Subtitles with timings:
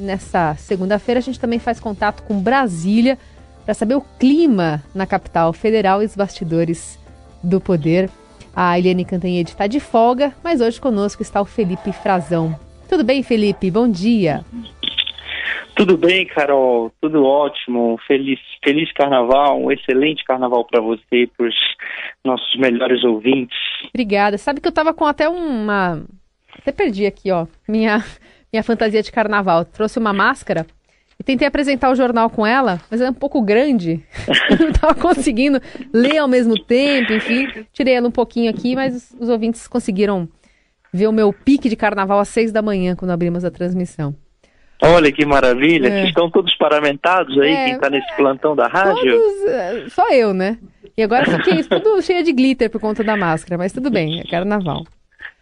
[0.00, 3.16] Nessa segunda-feira a gente também faz contato com Brasília
[3.64, 6.98] para saber o clima na capital federal e os bastidores
[7.40, 8.10] do poder.
[8.56, 12.58] A Eliane Cantanhede está de folga, mas hoje conosco está o Felipe Frazão.
[12.88, 13.70] Tudo bem, Felipe?
[13.70, 14.44] Bom dia.
[15.76, 16.90] Tudo bem, Carol.
[17.00, 17.96] Tudo ótimo.
[18.04, 21.54] Feliz, feliz carnaval, um excelente carnaval para você e para os
[22.24, 23.56] nossos melhores ouvintes.
[23.90, 24.38] Obrigada.
[24.38, 26.02] Sabe que eu estava com até uma.
[26.58, 27.46] Até perdi aqui, ó.
[27.68, 28.04] Minha
[28.54, 29.64] minha fantasia de carnaval.
[29.64, 30.64] Trouxe uma máscara
[31.18, 34.00] e tentei apresentar o jornal com ela, mas era um pouco grande.
[34.58, 35.60] Não estava conseguindo
[35.92, 37.48] ler ao mesmo tempo, enfim.
[37.72, 40.28] Tirei ela um pouquinho aqui, mas os, os ouvintes conseguiram
[40.92, 44.14] ver o meu pique de carnaval às seis da manhã, quando abrimos a transmissão.
[44.80, 46.04] Olha que maravilha, é.
[46.04, 49.18] estão todos paramentados aí, é, quem está nesse plantão da rádio?
[49.18, 50.58] Todos, é, só eu, né?
[50.96, 54.24] E agora fiquei tudo cheia de glitter por conta da máscara, mas tudo bem, é
[54.24, 54.84] carnaval.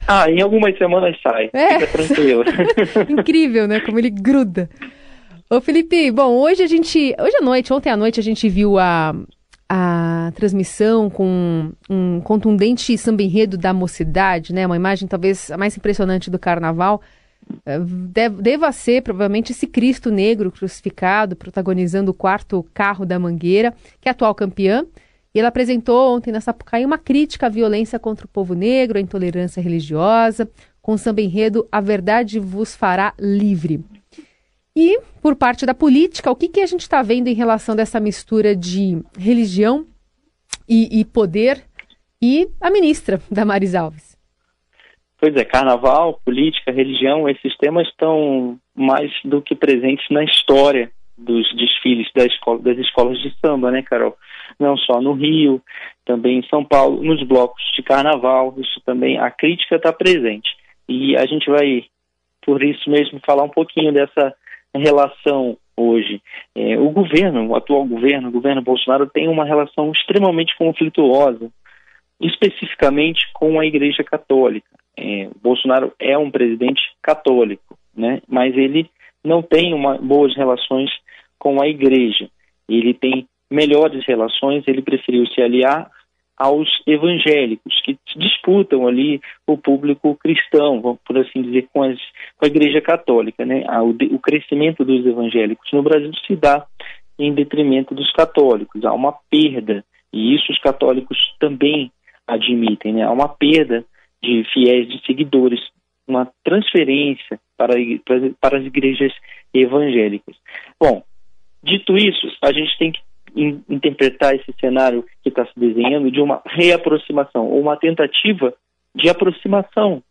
[0.07, 1.51] Ah, em algumas semanas sai.
[1.53, 1.81] É.
[1.81, 2.45] Fica tranquilo.
[3.09, 3.81] Incrível, né?
[3.81, 4.69] Como ele gruda.
[5.49, 7.15] Ô, Felipe, bom, hoje a gente.
[7.21, 9.15] Hoje à noite, ontem à noite, a gente viu a,
[9.69, 14.67] a transmissão com um contundente samba enredo da mocidade, né?
[14.67, 17.03] Uma imagem talvez a mais impressionante do carnaval.
[17.67, 17.79] Eh,
[18.41, 24.13] deva ser provavelmente esse Cristo negro crucificado, protagonizando o quarto carro da Mangueira, que é
[24.13, 24.87] atual campeã.
[25.35, 29.01] E ela apresentou ontem na Sapucaí uma crítica à violência contra o povo negro, à
[29.01, 33.81] intolerância religiosa, com o samba enredo A Verdade Vos Fará Livre.
[34.77, 38.01] E, por parte da política, o que, que a gente está vendo em relação dessa
[38.01, 39.87] mistura de religião
[40.69, 41.63] e, e poder
[42.21, 44.13] e a ministra Damares Alves?
[45.19, 50.91] Pois é, carnaval, política, religião, esses temas estão mais do que presentes na história
[51.23, 54.17] dos desfiles da escola, das escolas de samba, né, Carol?
[54.59, 55.63] Não só no Rio,
[56.05, 60.51] também em São Paulo, nos blocos de carnaval, isso também, a crítica está presente.
[60.89, 61.85] E a gente vai,
[62.45, 64.35] por isso mesmo, falar um pouquinho dessa
[64.75, 66.21] relação hoje.
[66.55, 71.51] É, o governo, o atual governo, o governo Bolsonaro, tem uma relação extremamente conflituosa,
[72.21, 74.69] especificamente com a Igreja Católica.
[74.97, 78.21] É, Bolsonaro é um presidente católico, né?
[78.29, 78.89] mas ele
[79.25, 80.91] não tem uma, boas relações
[81.43, 82.31] com a igreja.
[82.69, 85.91] Ele tem melhores relações, ele preferiu se aliar
[86.39, 91.99] aos evangélicos, que disputam ali o público cristão, por assim dizer, com, as,
[92.37, 93.45] com a Igreja Católica.
[93.45, 93.65] Né?
[93.81, 96.65] O, o crescimento dos evangélicos no Brasil se dá
[97.19, 98.85] em detrimento dos católicos.
[98.85, 101.91] Há uma perda, e isso os católicos também
[102.25, 103.03] admitem, né?
[103.03, 103.85] há uma perda
[104.23, 105.61] de fiéis, de seguidores,
[106.07, 109.13] uma transferência para, para, para as igrejas
[109.53, 110.37] evangélicas.
[110.81, 111.03] Bom,
[111.63, 113.01] dito isso, a gente tem que
[113.37, 118.55] in, interpretar esse cenário que está se desenhando de uma reaproximação, ou uma tentativa
[118.95, 120.03] de aproximação,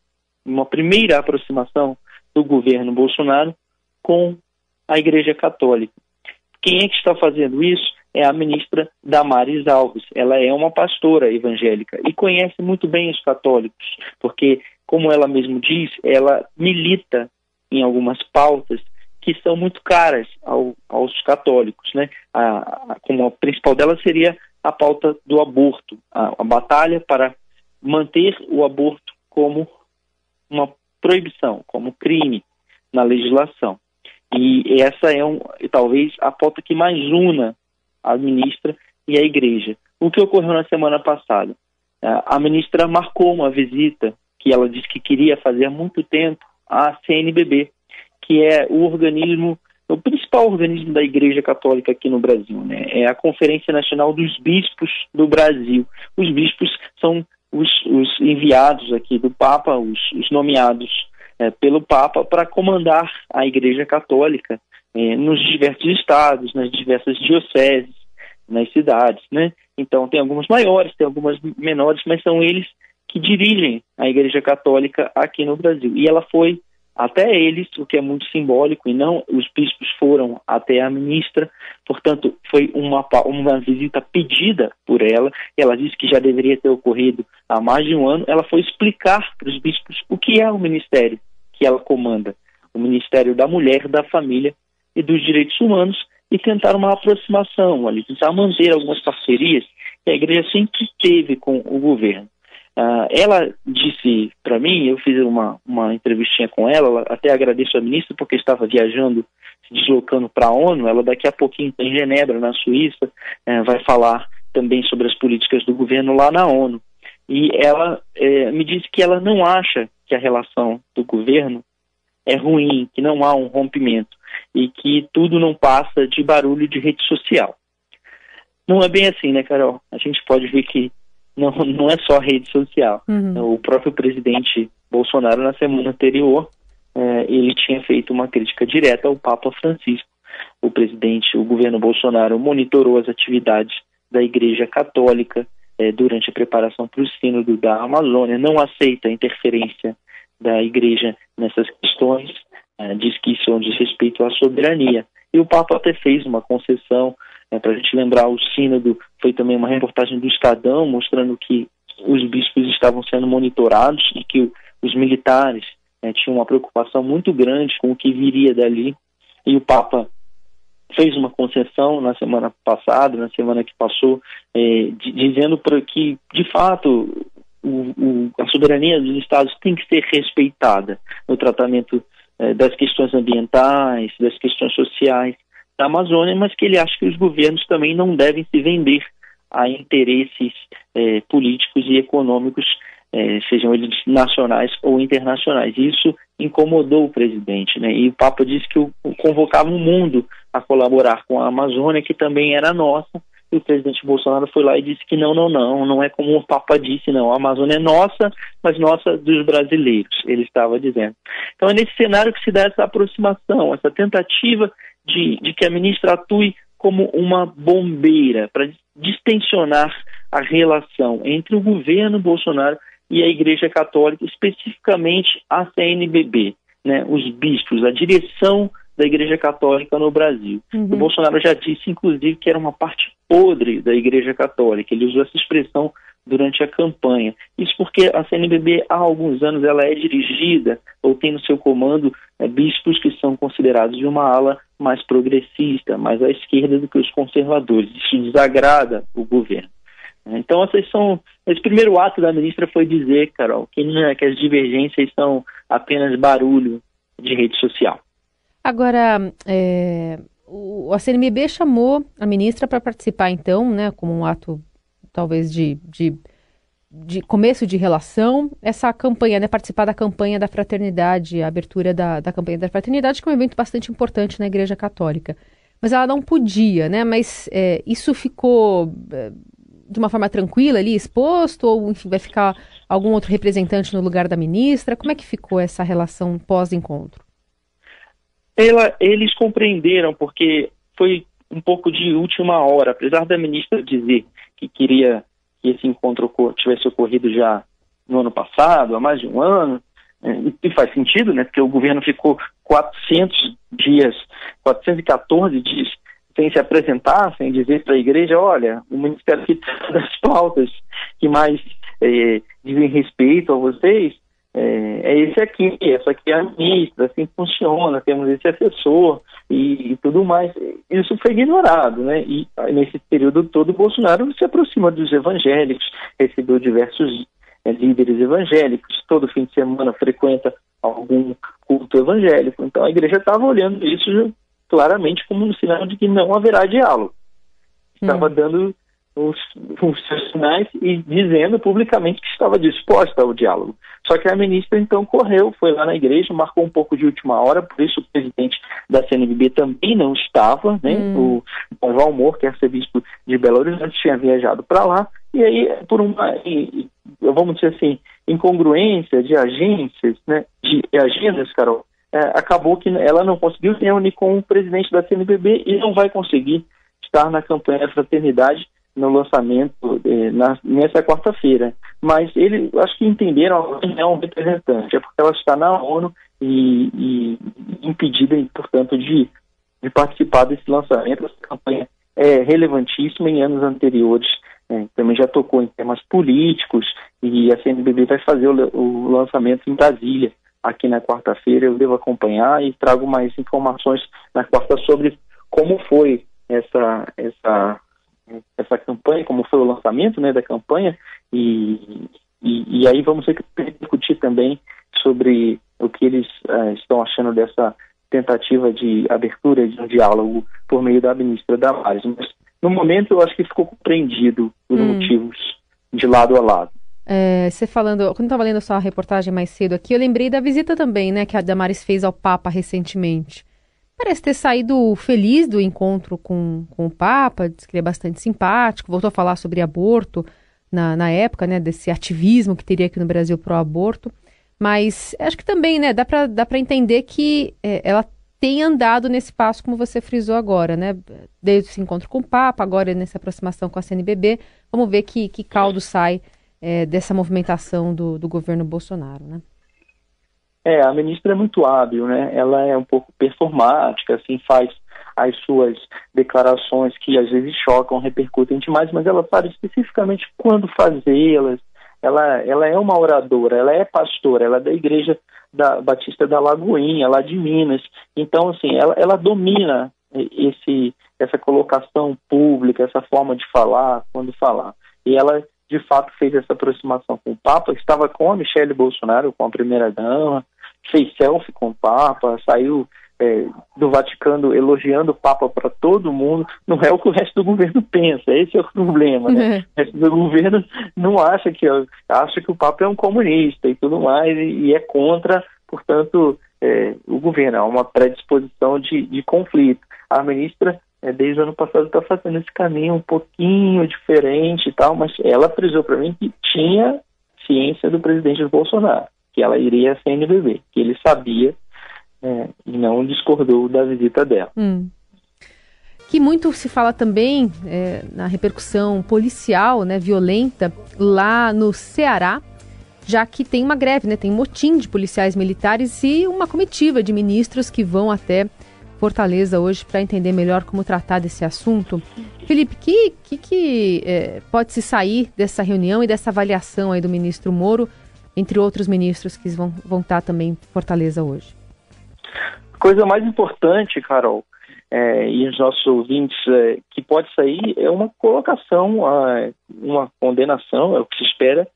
[0.45, 1.97] uma primeira aproximação
[2.33, 3.53] do governo Bolsonaro
[4.01, 4.35] com
[4.87, 5.93] a Igreja Católica.
[6.61, 7.83] Quem é que está fazendo isso?
[8.13, 10.03] É a ministra Damares Alves.
[10.13, 13.85] Ela é uma pastora evangélica e conhece muito bem os católicos,
[14.19, 17.29] porque, como ela mesmo diz, ela milita
[17.71, 18.81] em algumas pautas
[19.21, 22.09] que são muito caras ao, aos católicos, né?
[22.33, 22.57] A,
[22.93, 27.35] a, como a principal delas seria a pauta do aborto, a, a batalha para
[27.81, 29.67] manter o aborto como
[30.49, 32.43] uma proibição, como crime
[32.91, 33.79] na legislação.
[34.33, 35.39] E essa é um,
[35.69, 37.55] talvez a pauta que mais una
[38.03, 38.75] a ministra
[39.07, 39.77] e a igreja.
[39.99, 41.55] O que ocorreu na semana passada?
[42.01, 46.97] A ministra marcou uma visita que ela disse que queria fazer há muito tempo à
[47.05, 47.71] CNBB,
[48.21, 52.85] que é o organismo, o principal organismo da Igreja Católica aqui no Brasil, né?
[52.89, 55.85] É a Conferência Nacional dos Bispos do Brasil.
[56.15, 60.89] Os bispos são os, os enviados aqui do Papa, os, os nomeados
[61.37, 64.59] é, pelo Papa para comandar a Igreja Católica
[64.93, 67.95] é, nos diversos estados, nas diversas dioceses,
[68.47, 69.51] nas cidades, né?
[69.77, 72.67] Então tem algumas maiores, tem algumas menores, mas são eles
[73.07, 75.91] que dirigem a Igreja Católica aqui no Brasil.
[75.95, 76.61] E ela foi
[76.95, 81.49] até eles, o que é muito simbólico, e não os bispos foram até a ministra,
[81.85, 87.25] portanto, foi uma, uma visita pedida por ela, ela disse que já deveria ter ocorrido
[87.47, 90.59] há mais de um ano, ela foi explicar para os bispos o que é o
[90.59, 91.19] ministério
[91.53, 92.35] que ela comanda,
[92.73, 94.53] o Ministério da Mulher, da Família
[94.95, 95.97] e dos Direitos Humanos,
[96.31, 99.65] e tentar uma aproximação ali, tentar manter algumas parcerias
[100.03, 102.27] que a igreja sempre teve com o governo.
[102.77, 107.81] Uh, ela disse para mim, eu fiz uma, uma entrevistinha com ela, até agradeço a
[107.81, 109.25] ministra porque estava viajando,
[109.67, 113.63] se deslocando para a ONU, ela daqui a pouquinho está em Genebra, na Suíça, uh,
[113.65, 116.81] vai falar também sobre as políticas do governo lá na ONU.
[117.27, 121.63] E ela uh, me disse que ela não acha que a relação do governo
[122.25, 124.17] é ruim, que não há um rompimento
[124.55, 127.55] e que tudo não passa de barulho de rede social.
[128.67, 129.81] Não é bem assim, né, Carol?
[129.91, 130.91] A gente pode ver que
[131.35, 133.01] não, não é só rede social.
[133.07, 133.53] Uhum.
[133.53, 136.49] O próprio presidente Bolsonaro, na semana anterior,
[136.95, 140.07] é, ele tinha feito uma crítica direta ao Papa Francisco.
[140.61, 143.75] O presidente, o governo Bolsonaro, monitorou as atividades
[144.11, 145.47] da Igreja Católica
[145.77, 149.95] é, durante a preparação para o Sínodo da Amazônia, não aceita a interferência
[150.39, 152.29] da Igreja nessas questões,
[152.77, 155.05] é, diz que isso é um desrespeito à soberania.
[155.33, 157.15] E o Papa até fez uma concessão,
[157.51, 161.67] é, para a gente lembrar, o Sínodo foi também uma reportagem do Estadão mostrando que
[161.99, 164.51] os bispos estavam sendo monitorados e que
[164.81, 165.65] os militares
[166.01, 168.95] é, tinham uma preocupação muito grande com o que viria dali.
[169.45, 170.07] E o Papa
[170.95, 174.21] fez uma concessão na semana passada, na semana que passou,
[174.53, 177.27] é, dizendo para que, de fato,
[177.61, 182.01] o, o, a soberania dos estados tem que ser respeitada no tratamento
[182.39, 185.35] é, das questões ambientais, das questões sociais
[185.77, 189.03] da Amazônia, mas que ele acha que os governos também não devem se vender
[189.51, 190.53] a interesses
[190.95, 192.65] é, políticos e econômicos
[193.13, 195.73] é, sejam eles nacionais ou internacionais.
[195.77, 197.91] Isso incomodou o presidente, né?
[197.91, 202.13] E o Papa disse que o, convocava o mundo a colaborar com a Amazônia, que
[202.13, 203.21] também era nossa.
[203.51, 206.37] E o presidente Bolsonaro foi lá e disse que não, não, não, não é como
[206.37, 207.33] o Papa disse, não.
[207.33, 208.31] A Amazônia é nossa,
[208.63, 211.13] mas nossa dos brasileiros, ele estava dizendo.
[211.55, 214.71] Então é nesse cenário que se dá essa aproximação, essa tentativa
[215.05, 219.95] de, de que a ministra atue como uma bombeira para distensionar
[220.31, 222.77] a relação entre o governo Bolsonaro
[223.09, 229.99] e a Igreja Católica, especificamente a CNBB, né, os bispos, a direção da Igreja Católica
[229.99, 230.61] no Brasil.
[230.73, 230.85] Uhum.
[230.85, 234.93] O Bolsonaro já disse, inclusive, que era uma parte podre da Igreja Católica.
[234.93, 235.91] Ele usou essa expressão
[236.25, 237.33] durante a campanha.
[237.57, 242.13] Isso porque a CNBB há alguns anos ela é dirigida ou tem no seu comando
[242.39, 246.99] é, bispos que são considerados de uma ala mais progressista, mais à esquerda do que
[246.99, 247.89] os conservadores.
[247.95, 249.69] Isso desagrada o governo.
[250.25, 251.19] Então, essas são.
[251.47, 256.17] Esse primeiro ato da ministra foi dizer, Carol, que, né, que as divergências são apenas
[256.19, 256.81] barulho
[257.19, 257.99] de rede social.
[258.63, 264.61] Agora, é, o, a CNBB chamou a ministra para participar, então, né, como um ato
[265.11, 266.17] talvez de, de,
[266.89, 272.19] de, começo de relação, essa campanha, né, participar da campanha da fraternidade, a abertura da,
[272.19, 275.35] da campanha da fraternidade, que é um evento bastante importante na Igreja Católica.
[275.81, 277.03] Mas ela não podia, né?
[277.03, 279.31] Mas é, isso ficou é,
[279.89, 282.55] de uma forma tranquila ali, exposto, ou enfim, vai ficar
[282.87, 284.95] algum outro representante no lugar da ministra?
[284.95, 287.23] Como é que ficou essa relação pós-encontro?
[288.99, 294.25] eles compreenderam, porque foi um pouco de última hora, apesar da ministra dizer
[294.61, 295.23] que queria
[295.61, 297.63] que esse encontro tivesse ocorrido já
[298.07, 299.81] no ano passado, há mais de um ano,
[300.23, 300.31] é,
[300.63, 304.15] e faz sentido, né, porque o governo ficou 400 dias,
[304.63, 305.89] 414 dias
[306.35, 309.59] sem se apresentar, sem dizer para a igreja, olha, o Ministério que
[309.91, 310.69] das pautas
[311.19, 311.59] que mais
[311.99, 314.13] é, dizem respeito a vocês
[314.53, 319.93] é, é, esse aqui, essa aqui é a ministra, assim funciona, temos esse assessor e,
[319.93, 320.51] e, tudo mais.
[320.89, 322.21] Isso foi ignorado, né?
[322.23, 327.25] E nesse período todo, o Bolsonaro se aproxima dos evangélicos, recebeu diversos
[327.63, 331.33] é, líderes evangélicos, todo fim de semana frequenta algum
[331.65, 332.65] culto evangélico.
[332.65, 334.33] Então a igreja estava olhando isso
[334.67, 337.13] claramente como um sinal de que não haverá diálogo.
[338.01, 338.33] Estava hum.
[338.33, 338.75] dando
[339.15, 339.37] os,
[339.81, 343.75] os seus sinais e dizendo publicamente que estava disposta ao diálogo.
[344.07, 347.39] Só que a ministra então correu, foi lá na igreja, marcou um pouco de última
[347.39, 348.57] hora, por isso o presidente
[348.89, 350.95] da CNBB também não estava, né?
[350.95, 351.41] Hum.
[351.81, 355.69] O João Moura, que é arcebispo de Belo Horizonte, tinha viajado para lá, e aí,
[355.87, 356.35] por uma,
[357.21, 363.37] vamos dizer assim, incongruência de agências, né, de agendas, Carol, é, acabou que ela não
[363.37, 366.65] conseguiu se reunir com o presidente da CNBB e não vai conseguir
[367.01, 371.73] estar na campanha da fraternidade no lançamento é, na, nessa quarta-feira.
[372.01, 376.13] Mas eles acho que entenderam que é um representante, é porque ela está na ONU
[376.41, 377.39] e, e
[377.81, 379.29] impedida, portanto, de,
[379.81, 381.25] de participar desse lançamento.
[381.25, 384.27] Essa campanha é relevantíssima em anos anteriores.
[384.69, 386.85] É, também já tocou em temas políticos
[387.21, 390.31] e a CNBB vai fazer o, o lançamento em Brasília
[390.63, 391.65] aqui na quarta-feira.
[391.65, 394.01] Eu devo acompanhar e trago mais informações
[394.33, 395.17] na quarta sobre
[395.49, 397.79] como foi essa, essa,
[398.57, 400.97] essa campanha, como foi o lançamento né, da campanha,
[401.31, 402.07] e,
[402.41, 403.25] e, e aí vamos
[403.79, 404.59] discutir também
[405.01, 407.75] sobre o que eles uh, estão achando dessa
[408.09, 412.03] tentativa de abertura de um diálogo por meio da ministra Damares.
[412.05, 412.27] Mas,
[412.61, 414.93] no momento, eu acho que ficou compreendido os hum.
[414.93, 415.37] motivos
[415.93, 416.71] de lado a lado.
[417.05, 420.39] É, você falando, quando estava lendo a sua reportagem mais cedo aqui, eu lembrei da
[420.39, 423.43] visita também, né, que a Damares fez ao Papa recentemente.
[424.03, 428.19] Parece ter saído feliz do encontro com, com o Papa, disse que ele é bastante
[428.19, 430.25] simpático, voltou a falar sobre aborto
[430.71, 434.11] na, na época, né, desse ativismo que teria aqui no Brasil pro aborto.
[434.59, 438.03] Mas acho que também, né, dá para dá entender que é, ela
[438.39, 440.97] tem andado nesse passo, como você frisou agora, né?
[441.41, 444.39] Desde esse encontro com o Papa, agora nessa aproximação com a CNBB.
[444.71, 446.23] Vamos ver que, que caldo sai
[446.59, 449.41] é, dessa movimentação do, do governo Bolsonaro, né?
[450.63, 452.31] É, a ministra é muito hábil, né?
[452.35, 454.69] Ela é um pouco performática, assim, faz
[455.15, 455.77] as suas
[456.13, 461.59] declarações que às vezes chocam, repercutem demais, mas ela sabe especificamente quando fazê-las.
[462.01, 465.17] Ela, ela é uma oradora, ela é pastora, ela é da igreja
[465.53, 467.81] da Batista da Lagoinha, lá de Minas.
[468.15, 474.73] Então, assim, ela, ela domina esse, essa colocação pública, essa forma de falar, quando falar.
[475.05, 479.31] E ela, de fato, fez essa aproximação com o Papa, estava com a Michelle Bolsonaro,
[479.31, 480.45] com a primeira-dama,
[480.91, 482.85] fez selfie com o Papa, saiu
[483.17, 483.45] é,
[483.77, 487.43] do Vaticano elogiando o Papa para todo mundo, não é o que o resto do
[487.45, 489.57] governo pensa, esse é o problema, né?
[489.57, 489.61] É.
[489.71, 490.65] O resto do governo
[490.97, 491.65] não acha que
[492.09, 496.37] acha que o Papa é um comunista e tudo mais, e, e é contra, portanto,
[496.59, 499.81] é, o governo, há uma predisposição de, de conflito.
[500.09, 504.73] A ministra, é, desde o ano passado, está fazendo esse caminho um pouquinho diferente e
[504.73, 506.99] tal, mas ela frisou para mim que tinha
[507.45, 511.55] ciência do presidente Bolsonaro, que ela iria a CNBB, que ele sabia
[512.21, 514.51] é, e não discordou da visita dela.
[514.55, 514.89] Hum.
[516.09, 522.41] Que muito se fala também é, na repercussão policial, né, violenta, lá no Ceará,
[523.07, 527.01] já que tem uma greve, né, tem um motim de policiais militares e uma comitiva
[527.01, 528.47] de ministros que vão até
[529.01, 531.99] Fortaleza hoje para entender melhor como tratar desse assunto.
[532.45, 537.09] Felipe, que que, que é, pode se sair dessa reunião e dessa avaliação aí do
[537.09, 537.89] ministro Moro,
[538.37, 541.55] entre outros ministros que vão, vão estar também em Fortaleza hoje?
[542.77, 544.43] coisa mais importante, Carol,
[544.91, 548.99] é, e os nossos ouvintes, é, que pode sair é uma colocação,
[549.69, 551.67] uma condenação, é o que se espera,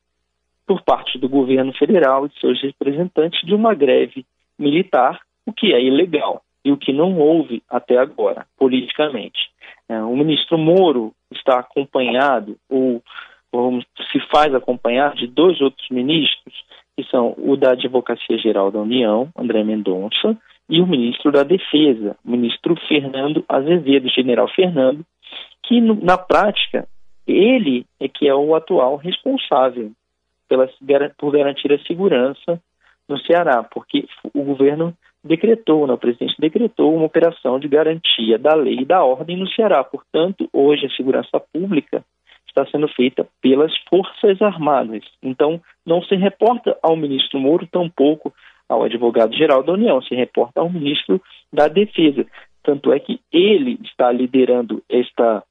[0.64, 4.24] por parte do governo federal e seus representantes de uma greve
[4.56, 9.38] militar, o que é ilegal e o que não houve até agora, politicamente.
[9.88, 13.00] É, o ministro Moro está acompanhado, ou,
[14.10, 16.54] se faz acompanhar, de dois outros ministros,
[16.96, 20.36] que são o da Advocacia Geral da União, André Mendonça,
[20.68, 25.06] e o ministro da Defesa, o ministro Fernando Azevedo, general Fernando,
[25.62, 26.88] que na prática
[27.28, 29.92] ele é que é o atual responsável
[30.48, 30.68] pela,
[31.16, 32.60] por garantir a segurança
[33.08, 34.04] no Ceará, porque
[34.34, 34.92] o governo
[35.26, 39.48] decretou, né, o presidente decretou uma operação de garantia da lei e da ordem no
[39.48, 39.84] Ceará.
[39.84, 42.04] Portanto, hoje a segurança pública
[42.46, 45.02] está sendo feita pelas Forças Armadas.
[45.22, 48.32] Então, não se reporta ao ministro Moro, tampouco
[48.68, 51.20] ao advogado-geral da União, se reporta ao ministro
[51.52, 52.24] da Defesa.
[52.62, 55.42] Tanto é que ele está liderando esta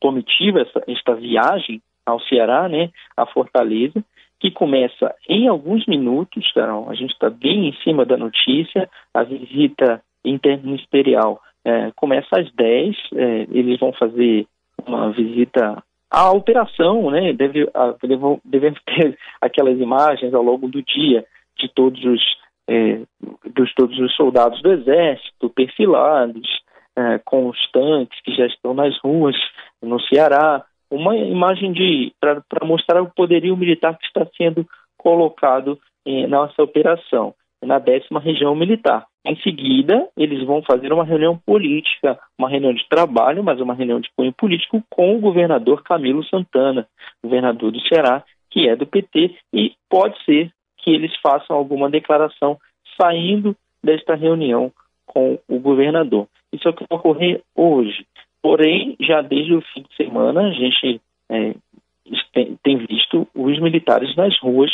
[0.00, 4.04] comitiva, essa, esta viagem ao Ceará, né, a Fortaleza,
[4.40, 9.22] que começa em alguns minutos, Carol, a gente está bem em cima da notícia, a
[9.24, 14.46] visita interministerial é, começa às 10, é, eles vão fazer
[14.86, 17.94] uma visita à operação, né, deve, a,
[18.44, 21.24] devemos ter aquelas imagens ao longo do dia
[21.58, 22.22] de todos os,
[22.68, 23.00] é,
[23.54, 26.48] dos todos os soldados do exército perfilados,
[26.96, 29.36] é, com os tanques que já estão nas ruas
[29.82, 34.66] no Ceará, uma imagem de para mostrar o poderio militar que está sendo
[34.96, 39.06] colocado em nossa operação na décima região militar.
[39.24, 44.00] Em seguida, eles vão fazer uma reunião política, uma reunião de trabalho, mas uma reunião
[44.00, 46.86] de cunho político com o governador Camilo Santana,
[47.22, 52.56] governador do Ceará, que é do PT, e pode ser que eles façam alguma declaração
[53.00, 54.72] saindo desta reunião
[55.04, 56.26] com o governador.
[56.52, 58.06] Isso é o que vai ocorrer hoje.
[58.42, 61.54] Porém, já desde o fim de semana, a gente é,
[62.62, 64.70] tem visto os militares nas ruas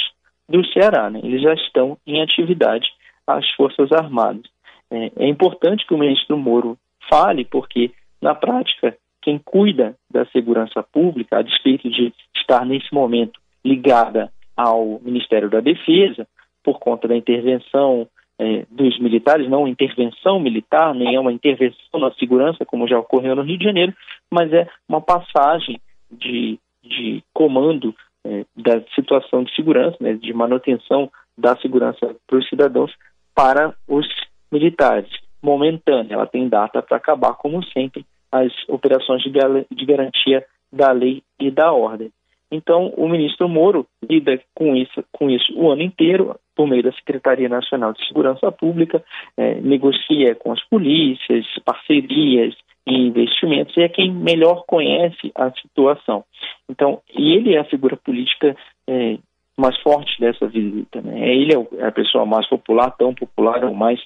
[0.49, 1.11] do Ceará.
[1.11, 1.21] Né?
[1.23, 2.87] Eles já estão em atividade,
[3.27, 4.45] as Forças Armadas.
[4.91, 6.79] É, é importante que o ministro Moro
[7.09, 7.91] fale, porque,
[8.21, 15.01] na prática, quem cuida da segurança pública, a despeito de estar nesse momento ligada ao
[15.03, 16.29] Ministério da Defesa,
[16.63, 18.07] por conta da intervenção
[18.39, 23.37] é, dos militares, não intervenção militar, nem é uma intervenção na segurança, como já ocorreu
[23.37, 23.95] no Rio de Janeiro,
[24.31, 27.95] mas é uma passagem de, de comando
[28.27, 32.93] é, da situação de segurança, né, de manutenção da segurança para os cidadãos
[33.35, 34.07] para os
[34.51, 35.11] militares.
[35.43, 39.31] Momentânea, ela tem data para acabar, como sempre, as operações de,
[39.71, 42.11] de garantia da lei e da ordem.
[42.55, 46.93] Então, o ministro Moro lida com isso, com isso o ano inteiro, por meio da
[46.93, 49.03] Secretaria Nacional de Segurança Pública,
[49.37, 52.55] é, negocia com as polícias, parcerias
[52.87, 56.25] e investimentos, e é quem melhor conhece a situação.
[56.71, 58.57] Então, ele é a figura política
[58.87, 59.19] é,
[59.57, 61.03] mais forte dessa visita.
[61.03, 61.35] Né?
[61.35, 64.01] Ele é a pessoa mais popular, tão popular ou mais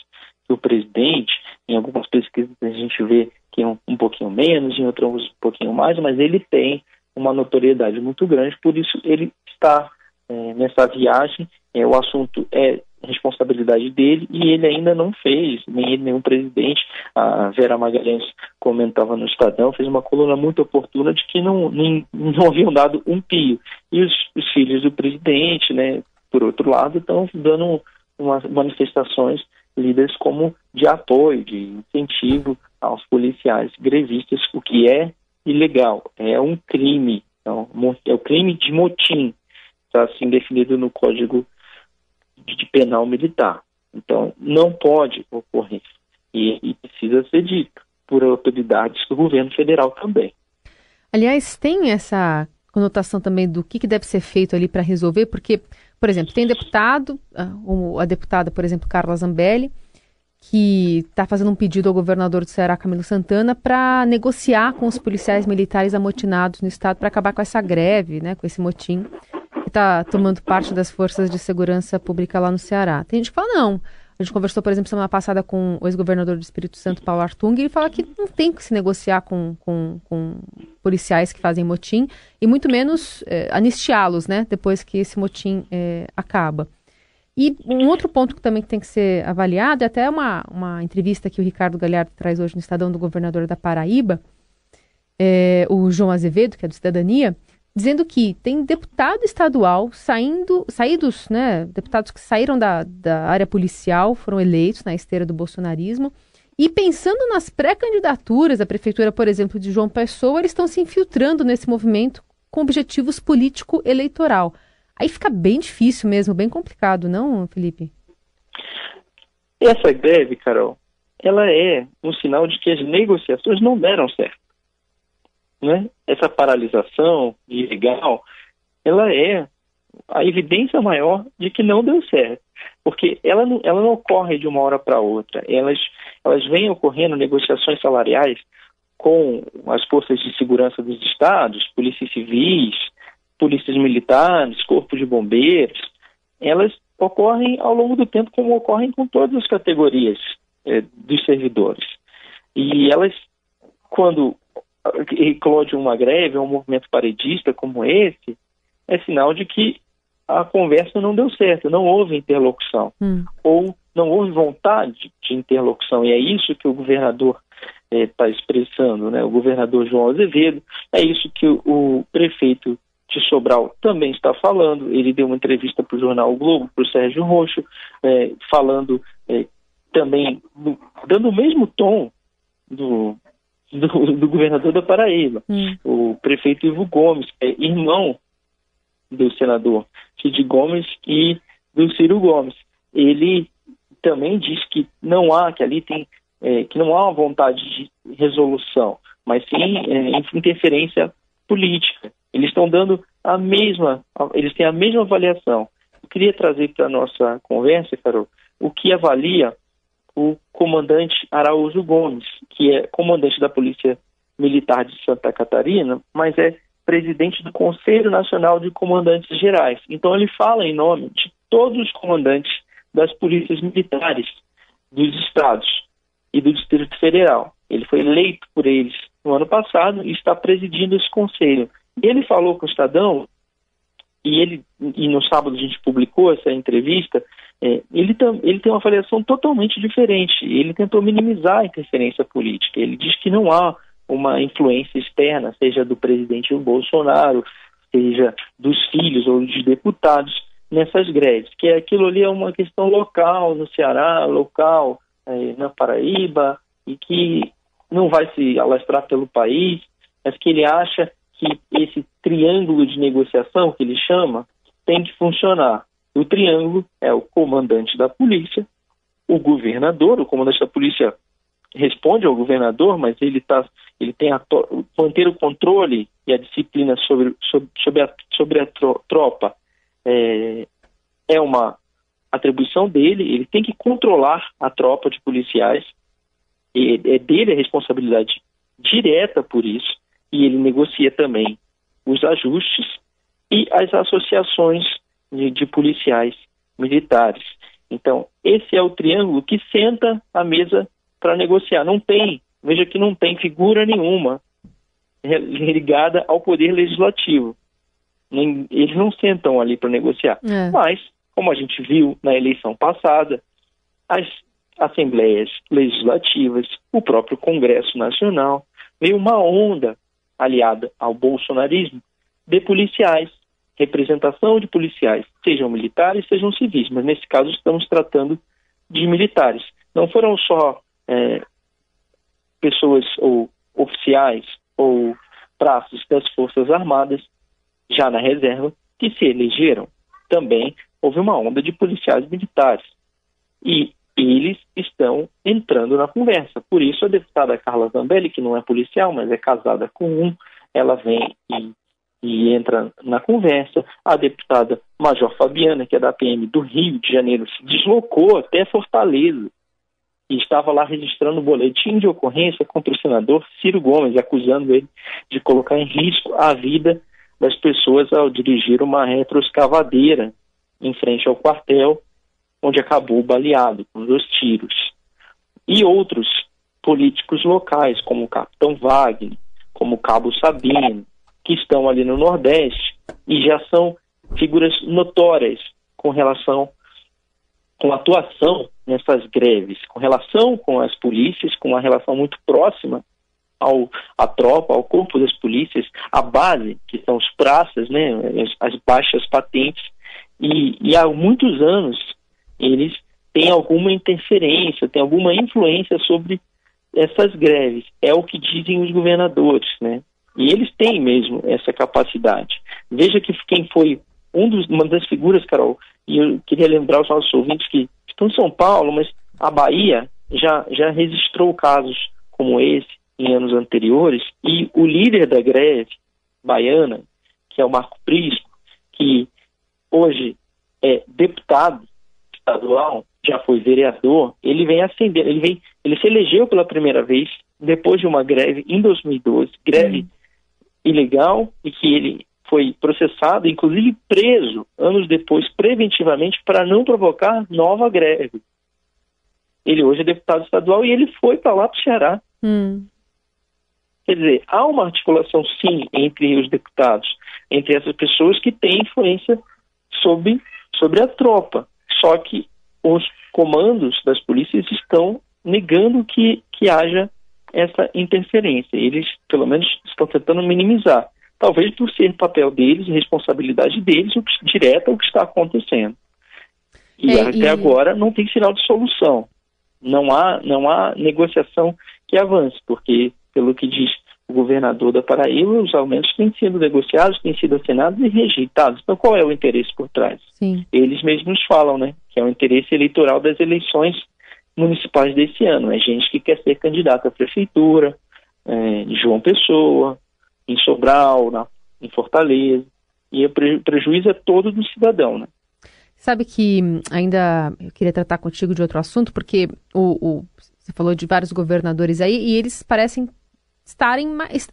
[0.46, 1.32] que o presidente.
[1.68, 5.34] Em algumas pesquisas a gente vê que é um, um pouquinho menos, em outras um
[5.38, 6.82] pouquinho mais, mas ele tem
[7.18, 9.90] uma notoriedade muito grande, por isso ele está
[10.28, 11.48] é, nessa viagem.
[11.74, 16.80] É, o assunto é responsabilidade dele e ele ainda não fez, nem ele, o presidente.
[17.14, 18.24] A Vera Magalhães
[18.58, 23.02] comentava no Estadão, fez uma coluna muito oportuna de que não, nem, não haviam dado
[23.06, 23.60] um pio.
[23.92, 27.80] E os, os filhos do presidente, né, por outro lado, estão dando
[28.18, 29.40] umas manifestações
[29.76, 35.12] lidas como de apoio, de incentivo aos policiais grevistas, o que é
[35.50, 37.68] ilegal, é um crime, então,
[38.04, 39.34] é o crime de motim,
[39.86, 41.46] está assim definido no Código
[42.46, 43.62] de Penal Militar.
[43.92, 45.82] Então, não pode ocorrer
[46.32, 50.32] e, e precisa ser dito por autoridades do governo federal também.
[51.12, 55.60] Aliás, tem essa conotação também do que, que deve ser feito ali para resolver, porque,
[55.98, 57.48] por exemplo, tem deputado, a,
[58.02, 59.72] a deputada, por exemplo, Carla Zambelli,
[60.40, 64.98] que está fazendo um pedido ao governador do Ceará, Camilo Santana, para negociar com os
[64.98, 69.04] policiais militares amotinados no estado para acabar com essa greve, né, com esse motim
[69.62, 73.04] que está tomando parte das forças de segurança pública lá no Ceará.
[73.04, 73.80] Tem gente que fala não.
[74.18, 77.56] A gente conversou, por exemplo, semana passada com o ex-governador do Espírito Santo, Paulo Artung,
[77.56, 80.40] e ele fala que não tem que se negociar com, com, com
[80.82, 82.08] policiais que fazem motim,
[82.40, 86.66] e muito menos é, anistiá-los, né, depois que esse motim é, acaba.
[87.40, 91.30] E um outro ponto que também tem que ser avaliado, é até uma, uma entrevista
[91.30, 94.20] que o Ricardo Galhardo traz hoje no Estadão do governador da Paraíba,
[95.16, 97.36] é, o João Azevedo, que é do Cidadania,
[97.76, 104.16] dizendo que tem deputado estadual saindo, saídos, né, deputados que saíram da, da área policial,
[104.16, 106.12] foram eleitos na esteira do bolsonarismo,
[106.58, 111.44] e pensando nas pré-candidaturas da prefeitura, por exemplo, de João Pessoa, eles estão se infiltrando
[111.44, 112.20] nesse movimento
[112.50, 114.52] com objetivos político-eleitoral.
[115.00, 117.90] Aí fica bem difícil mesmo, bem complicado, não, Felipe?
[119.60, 120.78] Essa greve, Carol,
[121.22, 124.38] ela é um sinal de que as negociações não deram certo.
[125.60, 125.88] Né?
[126.06, 128.22] Essa paralisação ilegal,
[128.84, 129.48] ela é
[130.08, 132.42] a evidência maior de que não deu certo.
[132.84, 135.44] Porque ela não, ela não ocorre de uma hora para outra.
[135.48, 135.78] Elas,
[136.24, 138.38] elas vêm ocorrendo negociações salariais
[138.96, 142.74] com as forças de segurança dos estados, polícias civis,
[143.38, 145.78] polícias militares, corpos de bombeiros,
[146.40, 150.18] elas ocorrem ao longo do tempo como ocorrem com todas as categorias
[150.64, 151.86] é, dos servidores.
[152.54, 153.14] E elas,
[153.88, 154.34] quando
[155.12, 158.36] eclode uma greve, um movimento paredista como esse,
[158.86, 159.80] é sinal de que
[160.26, 163.24] a conversa não deu certo, não houve interlocução, hum.
[163.42, 166.04] ou não houve vontade de interlocução.
[166.04, 167.38] E é isso que o governador
[167.90, 169.24] está é, expressando, né?
[169.24, 174.92] o governador João Azevedo, é isso que o, o prefeito de Sobral também está falando.
[174.92, 177.64] Ele deu uma entrevista para o jornal o Globo, para o Sérgio Roxo,
[178.02, 179.46] é, falando é,
[179.92, 182.10] também, do, dando o mesmo tom
[182.70, 183.16] do,
[183.72, 185.76] do, do governador da Paraíba, hum.
[185.84, 188.18] o prefeito Ivo Gomes, é irmão
[189.10, 189.86] do senador
[190.20, 191.40] Cid Gomes e
[191.74, 192.54] do Ciro Gomes.
[192.92, 193.48] Ele
[194.02, 196.06] também diz que não há, que ali tem,
[196.42, 201.12] é, que não há uma vontade de resolução, mas sim é, interferência
[201.46, 202.12] política.
[202.38, 205.68] Eles estão dando a mesma, eles têm a mesma avaliação.
[206.00, 208.28] Eu queria trazer para a nossa conversa, Carol,
[208.60, 209.52] o que avalia
[210.14, 213.98] o comandante Araújo Gomes, que é comandante da Polícia
[214.38, 219.80] Militar de Santa Catarina, mas é presidente do Conselho Nacional de Comandantes Gerais.
[219.88, 222.52] Então ele fala em nome de todos os comandantes
[222.94, 224.26] das polícias militares
[224.92, 225.66] dos estados
[226.32, 227.52] e do Distrito Federal.
[227.68, 231.68] Ele foi eleito por eles no ano passado e está presidindo esse conselho.
[232.02, 233.28] Ele falou com o Estadão,
[234.24, 237.22] e ele e no sábado a gente publicou essa entrevista,
[237.60, 240.44] é, ele, tam, ele tem uma avaliação totalmente diferente.
[240.44, 242.80] Ele tentou minimizar a interferência política.
[242.80, 243.74] Ele diz que não há
[244.08, 247.44] uma influência externa, seja do presidente Bolsonaro,
[247.90, 250.32] seja dos filhos ou dos deputados,
[250.70, 251.50] nessas greves.
[251.58, 257.52] Que aquilo ali é uma questão local no Ceará, local é, na Paraíba, e que
[257.90, 259.80] não vai se alastrar pelo país,
[260.24, 264.46] mas que ele acha que esse triângulo de negociação, que ele chama,
[264.84, 265.84] tem que funcionar.
[266.14, 268.66] O triângulo é o comandante da polícia,
[269.26, 271.14] o governador, o comandante da polícia
[271.74, 273.68] responde ao governador, mas ele, tá,
[274.00, 274.40] ele tem a
[274.98, 278.66] manter o controle e a disciplina sobre, sobre, sobre, a, sobre a
[279.06, 279.54] tropa
[280.04, 280.66] é,
[281.28, 281.76] é uma
[282.32, 285.84] atribuição dele, ele tem que controlar a tropa de policiais,
[286.74, 288.42] e é dele a responsabilidade
[288.78, 289.98] direta por isso,
[290.32, 291.58] e ele negocia também
[292.04, 292.86] os ajustes
[293.50, 294.84] e as associações
[295.32, 296.34] de, de policiais
[296.78, 297.42] militares.
[297.90, 300.88] Então, esse é o triângulo que senta à mesa
[301.18, 301.84] para negociar.
[301.84, 304.40] Não tem, veja que não tem figura nenhuma
[305.24, 307.56] ligada ao poder legislativo.
[308.30, 310.38] Eles não sentam ali para negociar.
[310.44, 310.70] É.
[310.70, 311.00] Mas,
[311.34, 313.42] como a gente viu na eleição passada,
[314.08, 314.26] as
[314.78, 318.64] assembleias legislativas, o próprio Congresso Nacional,
[319.00, 319.96] veio uma onda
[320.38, 322.02] aliada ao bolsonarismo
[322.46, 323.30] de policiais,
[323.76, 328.38] representação de policiais, sejam militares, sejam civis, mas nesse caso estamos tratando
[328.90, 329.62] de militares.
[329.94, 331.42] Não foram só é,
[332.60, 334.44] pessoas ou oficiais
[334.76, 335.16] ou
[335.58, 337.20] praças das Forças Armadas,
[337.90, 339.88] já na reserva, que se elegeram.
[340.28, 342.84] Também houve uma onda de policiais militares.
[343.64, 346.62] E eles estão entrando na conversa.
[346.68, 350.34] Por isso, a deputada Carla Zambelli, que não é policial, mas é casada com um,
[350.74, 351.72] ela vem e,
[352.22, 353.84] e entra na conversa.
[354.04, 358.64] A deputada Major Fabiana, que é da PM do Rio de Janeiro, se deslocou até
[358.64, 359.50] Fortaleza
[360.30, 364.86] e estava lá registrando o boletim de ocorrência contra o senador Ciro Gomes, acusando ele
[365.30, 367.00] de colocar em risco a vida
[367.40, 370.32] das pessoas ao dirigir uma retroescavadeira
[370.80, 372.02] em frente ao quartel,
[372.62, 374.74] onde acabou baleado com dois tiros.
[375.66, 376.26] E outros
[376.82, 379.36] políticos locais, como o capitão Wagner,
[379.72, 381.06] como o cabo Sabino,
[381.44, 383.96] que estão ali no Nordeste e já são
[384.36, 385.60] figuras notórias
[385.96, 386.70] com relação
[387.80, 393.04] com atuação nessas greves, com relação com as polícias, com uma relação muito próxima
[393.60, 398.72] ao à tropa, ao corpo das polícias, a base, que são os praças, né, as,
[398.72, 399.84] as baixas patentes,
[400.40, 401.98] e, e há muitos anos
[402.58, 402.94] eles
[403.32, 406.40] têm alguma interferência, têm alguma influência sobre
[406.94, 407.84] essas greves.
[408.02, 410.02] É o que dizem os governadores, né?
[410.36, 412.60] E eles têm mesmo essa capacidade.
[412.90, 414.00] Veja que quem foi
[414.32, 418.28] um dos, uma das figuras, Carol, e eu queria lembrar os nossos ouvintes que estão
[418.28, 421.96] em São Paulo, mas a Bahia já, já registrou casos
[422.30, 422.86] como esse
[423.18, 425.90] em anos anteriores, e o líder da greve
[426.42, 427.00] baiana,
[427.50, 428.48] que é o Marco Prisco,
[428.92, 429.26] que
[429.90, 430.36] hoje
[430.80, 431.87] é deputado
[432.48, 437.28] estadual, já foi vereador, ele vem ascender, ele vem, ele se elegeu pela primeira vez
[437.60, 440.08] depois de uma greve em 2012, greve hum.
[440.84, 447.88] ilegal e que ele foi processado, inclusive preso anos depois preventivamente para não provocar nova
[447.90, 448.40] greve.
[449.66, 452.22] Ele hoje é deputado estadual e ele foi para lá para o Ceará.
[452.42, 452.86] Hum.
[454.06, 457.06] Quer dizer, há uma articulação sim entre os deputados,
[457.50, 459.38] entre essas pessoas que têm influência
[460.02, 460.40] sobre,
[460.76, 461.68] sobre a tropa.
[462.00, 462.46] Só que
[462.82, 467.10] os comandos das polícias estão negando que, que haja
[467.52, 468.76] essa interferência.
[468.76, 471.08] Eles, pelo menos, estão tentando minimizar.
[471.38, 475.96] Talvez por ser papel deles responsabilidade deles, o que, direta o que está acontecendo.
[476.98, 477.48] E é, até e...
[477.48, 479.28] agora não tem sinal de solução.
[479.80, 481.76] Não há, não há negociação
[482.08, 483.90] que avance, porque, pelo que diz
[484.28, 488.80] o governador da Paraíba, os aumentos têm sido negociados, têm sido assinados e rejeitados.
[488.82, 490.20] Então, qual é o interesse por trás?
[490.34, 490.66] Sim.
[490.70, 493.96] Eles mesmos falam, né, que é o interesse eleitoral das eleições
[494.54, 495.72] municipais desse ano.
[495.72, 497.96] É gente que quer ser candidato à prefeitura,
[498.44, 499.98] é, em João Pessoa,
[500.46, 501.46] em Sobral, na,
[501.80, 502.66] em Fortaleza.
[503.10, 503.30] E o
[503.64, 505.26] prejuízo é todo do cidadão, né?
[505.96, 506.60] Sabe que
[506.92, 510.24] ainda eu queria tratar contigo de outro assunto, porque o, o,
[510.58, 513.08] você falou de vários governadores aí e eles parecem
[513.68, 514.48] estarem mais,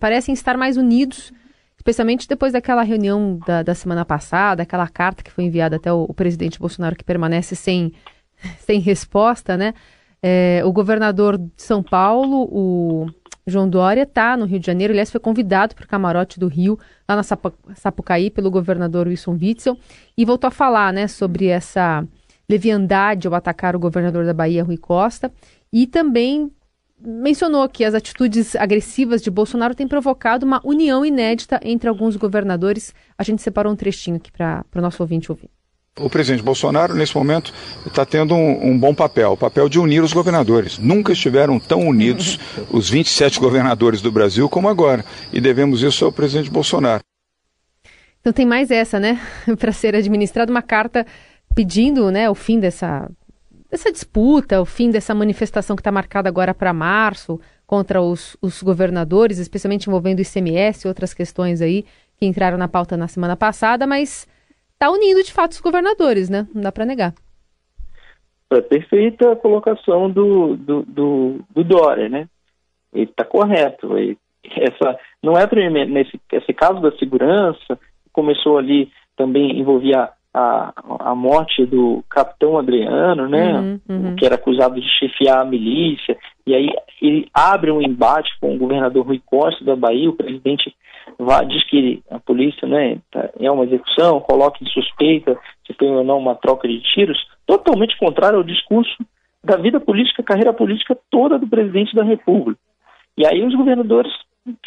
[0.00, 1.32] parecem estar mais unidos,
[1.76, 6.02] especialmente depois daquela reunião da, da semana passada, aquela carta que foi enviada até o,
[6.08, 7.92] o presidente Bolsonaro que permanece sem,
[8.58, 9.72] sem resposta, né?
[10.20, 13.06] É, o governador de São Paulo, o
[13.46, 16.76] João Dória, está no Rio de Janeiro, aliás, foi convidado para o camarote do Rio,
[17.08, 19.78] lá na Sapucaí, pelo governador Wilson Witzel,
[20.18, 22.04] e voltou a falar né, sobre essa
[22.48, 25.30] leviandade ao atacar o governador da Bahia, Rui Costa,
[25.72, 26.50] e também
[27.00, 32.94] mencionou que as atitudes agressivas de Bolsonaro têm provocado uma união inédita entre alguns governadores.
[33.18, 35.50] A gente separou um trechinho aqui para o nosso ouvinte ouvir.
[35.98, 37.54] O presidente Bolsonaro, nesse momento,
[37.86, 40.78] está tendo um, um, bom papel, o papel de unir os governadores.
[40.78, 42.38] Nunca estiveram tão unidos
[42.70, 45.04] os 27 governadores do Brasil como agora.
[45.32, 47.02] E devemos isso ao presidente Bolsonaro.
[48.20, 49.20] Então tem mais essa, né?
[49.58, 51.06] Para ser administrada uma carta
[51.54, 53.08] pedindo né, o fim dessa
[53.76, 58.62] dessa disputa, o fim dessa manifestação que está marcada agora para março contra os, os
[58.62, 61.84] governadores, especialmente envolvendo o ICMS e outras questões aí
[62.16, 64.26] que entraram na pauta na semana passada, mas
[64.72, 66.46] está unindo de fato os governadores, né?
[66.54, 67.12] Não dá para negar.
[68.50, 72.28] É perfeita a colocação do, do, do, do Dória, né?
[72.94, 73.98] Ele está correto.
[73.98, 75.46] Ele, essa, não é
[75.86, 77.78] nesse esse caso da segurança,
[78.10, 80.70] começou ali também envolvia a,
[81.00, 84.16] a morte do capitão Adriano, né, uhum, uhum.
[84.16, 86.14] que era acusado de chefiar a milícia,
[86.46, 86.68] e aí
[87.00, 90.74] ele abre um embate com o governador Rui Costa da Bahia, o presidente
[91.18, 95.88] vai, diz que a polícia né, tá, é uma execução, coloca em suspeita se foi
[95.88, 98.94] ou não uma troca de tiros, totalmente contrário ao discurso
[99.42, 102.60] da vida política, carreira política toda do presidente da República.
[103.16, 104.12] E aí os governadores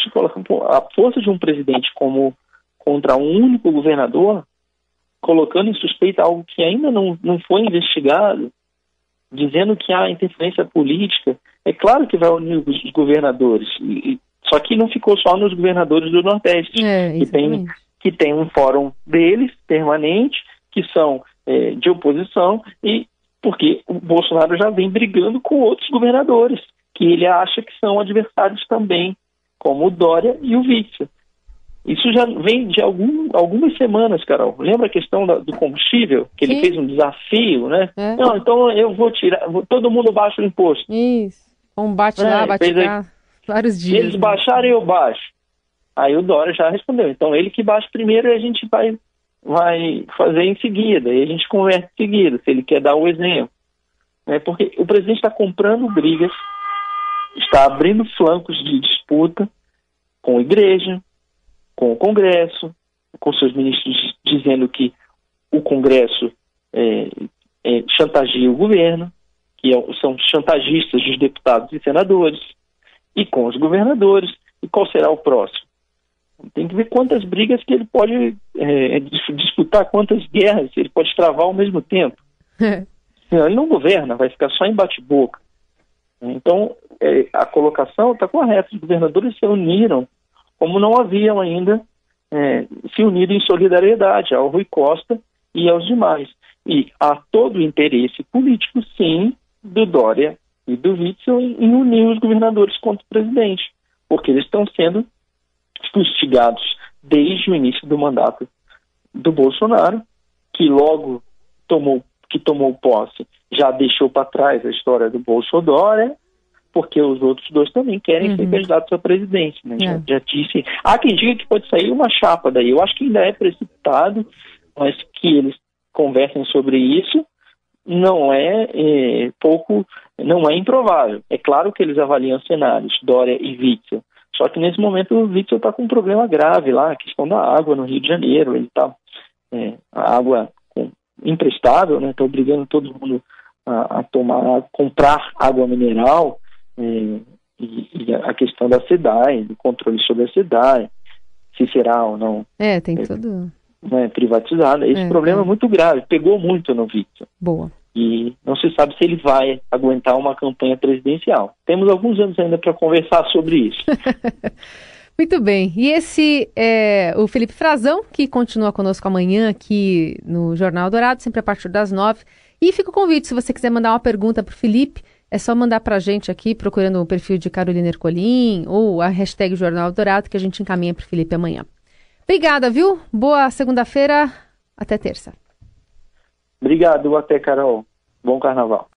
[0.01, 2.33] se colocam, a força de um presidente como
[2.79, 4.43] contra um único governador
[5.21, 8.51] colocando em suspeita algo que ainda não, não foi investigado,
[9.31, 13.67] dizendo que há interferência política, é claro que vai unir os governadores.
[13.81, 17.65] E, só que não ficou só nos governadores do Nordeste, é, que, tem,
[17.99, 20.37] que tem um fórum deles, permanente,
[20.71, 23.05] que são é, de oposição, e
[23.41, 26.59] porque o Bolsonaro já vem brigando com outros governadores,
[26.95, 29.15] que ele acha que são adversários também,
[29.57, 31.07] como o Dória e o Witzel.
[31.85, 34.55] Isso já vem de algum, algumas semanas, Carol.
[34.59, 36.27] Lembra a questão da, do combustível?
[36.37, 37.89] Que ele fez um desafio, né?
[37.95, 38.15] É.
[38.15, 40.85] Não, então eu vou tirar, vou, todo mundo baixa o imposto.
[40.91, 41.49] Isso.
[41.77, 43.05] Um bate é, lá, bate cá.
[43.47, 43.99] Vários dias.
[43.99, 44.19] Eles né?
[44.19, 45.31] baixarem, eu baixo.
[45.95, 47.09] Aí o Dória já respondeu.
[47.09, 48.97] Então ele que baixa primeiro e a gente vai,
[49.43, 51.09] vai fazer em seguida.
[51.13, 53.49] E a gente conversa em seguida, se ele quer dar o exemplo.
[54.27, 56.31] É porque o presidente está comprando brigas,
[57.35, 59.49] está abrindo flancos de disputa
[60.21, 61.01] com a igreja,
[61.79, 62.75] com o Congresso,
[63.21, 64.93] com seus ministros dizendo que
[65.49, 66.29] o Congresso
[66.73, 67.07] é,
[67.63, 69.09] é, chantageia o governo,
[69.57, 72.37] que é, são chantagistas dos deputados e senadores,
[73.15, 74.29] e com os governadores,
[74.61, 75.65] e qual será o próximo.
[76.53, 81.45] Tem que ver quantas brigas que ele pode é, disputar, quantas guerras ele pode travar
[81.45, 82.21] ao mesmo tempo.
[82.59, 85.39] ele não governa, vai ficar só em bate-boca.
[86.21, 88.67] Então, é, a colocação está correta.
[88.73, 90.05] Os governadores se uniram
[90.59, 91.81] como não haviam ainda
[92.31, 95.19] é, se unido em solidariedade ao Rui Costa
[95.55, 96.29] e aos demais.
[96.67, 102.19] E há todo o interesse político, sim, do Dória e do Witzel em unir os
[102.19, 103.63] governadores contra o presidente,
[104.07, 105.05] porque eles estão sendo
[105.91, 106.61] fustigados
[107.01, 108.47] desde o início do mandato
[109.13, 110.01] do Bolsonaro,
[110.53, 111.23] que logo
[111.67, 116.15] tomou que tomou posse já deixou para trás a história do Bolsonaro,
[116.73, 118.37] porque os outros dois também querem uhum.
[118.37, 119.59] ser candidatos à presidência.
[119.65, 119.77] Né?
[119.81, 119.85] É.
[119.85, 120.63] Já, já, disse.
[120.83, 122.69] Há quem diga que pode sair uma chapa daí.
[122.69, 124.25] Eu acho que ainda é precipitado,
[124.77, 125.55] mas que eles
[125.93, 127.25] conversem sobre isso
[127.85, 129.85] não é, é pouco,
[130.19, 131.21] não é improvável.
[131.29, 134.03] É claro que eles avaliam cenários, Dória e Witzel.
[134.35, 137.39] Só que nesse momento o Witzel está com um problema grave lá, a questão da
[137.39, 138.55] água no Rio de Janeiro.
[138.55, 138.93] Ele está
[139.51, 140.91] é, a água com,
[141.23, 142.11] imprestável, né?
[142.11, 143.21] Está obrigando todo mundo
[143.65, 146.37] a, a tomar, a comprar água mineral
[146.79, 147.21] e,
[147.59, 150.89] e, a questão da SEDAI, do controle sobre a SEDAI,
[151.57, 152.45] se será ou não.
[152.57, 153.51] É, tem é, tudo.
[153.81, 154.87] Né, privatizada.
[154.87, 155.43] Esse é, problema é.
[155.43, 157.27] é muito grave, pegou muito no Victor.
[157.39, 157.71] Boa.
[157.95, 161.55] E não se sabe se ele vai aguentar uma campanha presidencial.
[161.65, 163.83] Temos alguns anos ainda para conversar sobre isso.
[165.19, 165.73] Muito bem.
[165.75, 171.41] E esse é o Felipe Frazão, que continua conosco amanhã aqui no Jornal Dourado, sempre
[171.41, 172.23] a partir das nove.
[172.61, 175.53] E fica o convite, se você quiser mandar uma pergunta para o Felipe, é só
[175.53, 179.91] mandar para a gente aqui, procurando o perfil de Carolina Ercolim ou a hashtag Jornal
[179.91, 181.65] Dourado, que a gente encaminha para o Felipe amanhã.
[182.23, 182.99] Obrigada, viu?
[183.11, 184.31] Boa segunda-feira.
[184.77, 185.33] Até terça.
[186.61, 187.17] Obrigado.
[187.17, 187.85] Até, Carol.
[188.23, 188.87] Bom carnaval.